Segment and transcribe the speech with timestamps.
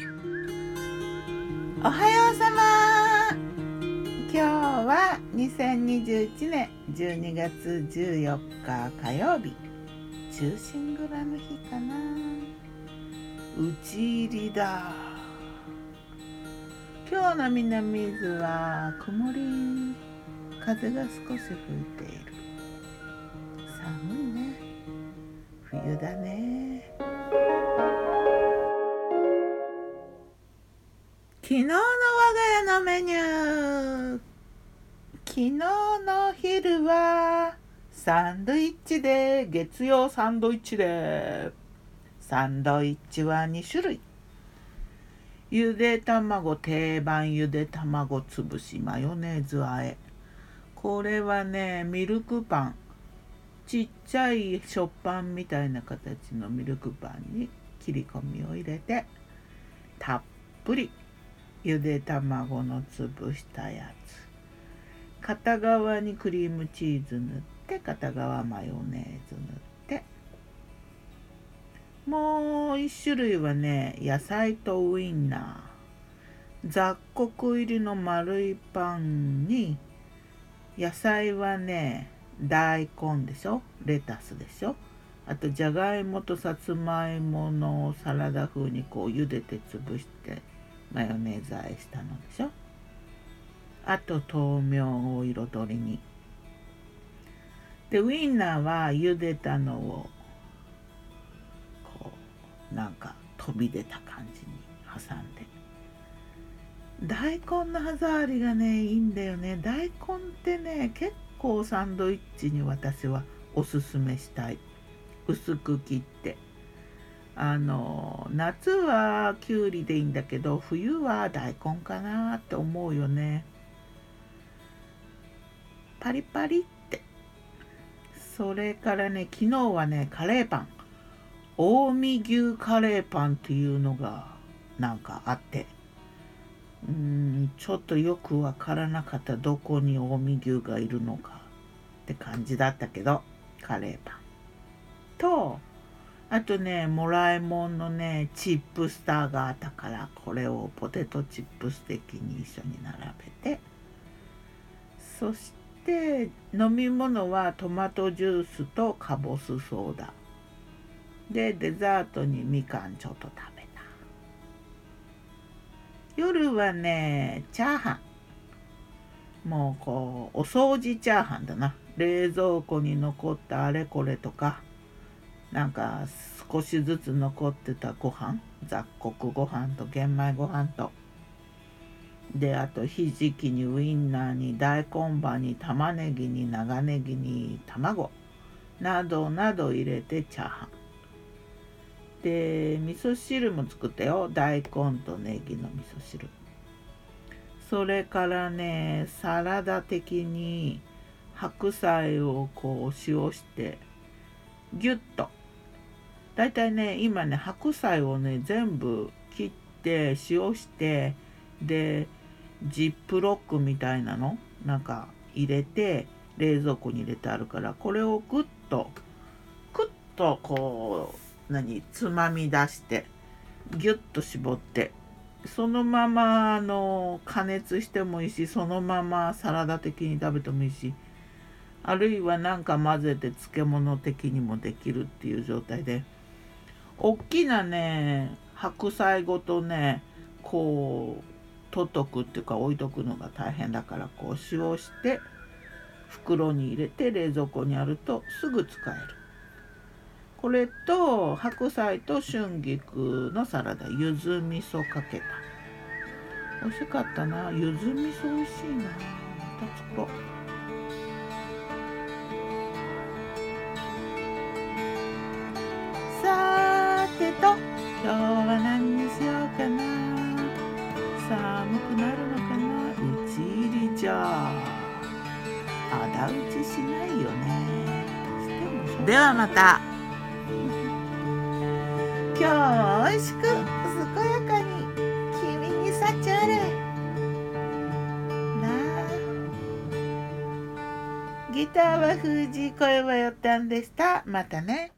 [0.00, 3.30] おはようさま
[4.30, 9.56] 今日は2021年12月14日火曜日。
[10.32, 11.96] 中心蔵の日かな。
[13.56, 14.92] 打ち入りだ。
[17.10, 19.96] 今日の南伊豆は曇り。
[20.64, 22.32] 風が少し吹いている。
[23.82, 24.60] 寒いね。
[25.64, 26.67] 冬だね。
[32.98, 34.20] 家のメニュー
[35.24, 37.54] 昨日の昼は
[37.92, 41.52] サンドイッチで月曜サンドイッチで。
[42.20, 44.00] サンドイッチは2種類。
[45.50, 49.96] ゆで卵定番ゆで卵つぶしマヨネーズあえ。
[50.74, 52.74] これはねミルクパン。
[53.66, 57.48] ちっちゃい食パンみたいな形のミルクパンに
[57.80, 59.04] 切り込みを入れて
[59.98, 60.22] たっ
[60.64, 60.90] ぷり。
[61.64, 64.28] ゆで卵の潰したやつ。
[65.20, 69.42] 片側にクリームチーズ塗って片側マヨネーズ塗っ
[69.88, 70.04] て。
[72.06, 76.70] もう一種類はね野菜とウインナー。
[76.70, 79.76] 雑穀入りの丸いパンに
[80.78, 83.62] 野菜はね大根でしょ？
[83.84, 84.76] レタスでしょ？
[85.26, 90.40] あとじゃがいもとさつまいものサラダ風にこう茹でて潰して。
[90.92, 92.50] マヨネーズ和えしたのでしょ？
[93.84, 95.98] あと豆苗を彩りに。
[97.90, 100.06] でウインナーは茹でたのを
[101.84, 102.10] こ
[102.70, 104.46] うなんか飛び出た感じに
[104.86, 105.46] 挟んで。
[107.02, 109.56] 大根の歯触りがねいいんだよね。
[109.62, 109.90] 大根っ
[110.44, 113.22] てね結構サンドイッチに私は
[113.54, 114.58] おすすめしたい。
[115.26, 116.36] 薄く切って。
[117.40, 123.44] あの夏はきゅうりでいいんだけど冬は大根かなって思うよね。
[126.00, 127.00] パリパリって。
[128.36, 130.68] それからね昨日はねカレーパン。
[131.56, 132.18] 近江
[132.50, 134.26] 牛カレーパンっていうのが
[134.80, 135.66] なんかあって。
[136.88, 139.36] うんちょっとよくわからなかった。
[139.36, 141.40] どこに近江牛がいるのか
[142.02, 143.22] って感じだったけど
[143.62, 144.16] カレーパン。
[145.18, 145.60] と
[146.30, 152.96] あとねもらいもんのねチップスターがあったからこれをポテトチップス的に一緒に並
[153.42, 153.60] べて。
[155.18, 155.52] そし
[155.84, 160.12] て飲み物はトマトジュースとカボスソーダ。
[161.30, 163.82] でデザートにみかんちょっと食べた。
[166.16, 167.98] 夜はねチャーハ
[169.44, 169.48] ン。
[169.48, 171.74] もうこうお掃除チャーハンだな。
[171.96, 174.60] 冷蔵庫に残ったあれこれとか
[175.52, 176.06] なんか
[176.50, 180.90] 少しずつ残ってたご飯雑穀ご飯と玄米ご飯と。
[182.34, 188.10] であとひじきにウインナーに大根葉に玉ねぎに長ネギに卵。
[188.80, 190.68] などなど入れてチャーハン。
[192.22, 194.28] で味噌汁も作ったよ。
[194.30, 196.28] 大根とネギの味噌汁。
[197.70, 200.80] それからねサラダ的に
[201.34, 203.78] 白菜をこう塩して
[204.74, 205.30] ギュッと
[206.38, 209.50] だいたいね今ね白菜をね全部切っ
[209.82, 211.16] て塩して
[211.60, 212.06] で
[212.62, 214.38] ジップロックみたいなの？
[214.64, 216.06] なんか入れて
[216.36, 218.88] 冷蔵庫に入れてあるからこれをグッと
[219.72, 221.12] クッとこ
[221.50, 221.82] う何？
[221.92, 223.06] つまみ出して
[223.76, 224.92] ギュッと絞って
[225.44, 230.94] そのままあの加熱してもいいしそのままサラダ的に食べてもいいし
[231.82, 236.04] あるいは何か混ぜて漬物的にもできるっていう状態で。
[237.00, 240.02] 大きなね白菜ごとね
[240.42, 241.22] こう
[241.70, 245.20] 取っとくっていうか置いとくのが大変だからこう塩をして
[246.08, 249.14] 袋に入れて冷蔵庫にあるとすぐ使える。
[250.38, 255.24] これと白菜と春菊のサラダゆず味噌かけた。
[256.62, 257.50] 美味しかったな。
[257.52, 258.84] ゆず味噌美味しいな。
[258.84, 260.37] また作ろう。
[276.28, 278.04] 打ちしないよね。
[279.06, 279.80] ではまた。
[282.38, 284.84] 今日は美味しく健やかに
[285.40, 286.56] 君に幸あれ。
[288.60, 289.08] なあ。
[291.52, 294.22] ギターは藤井声はよったんでした。
[294.26, 294.92] またね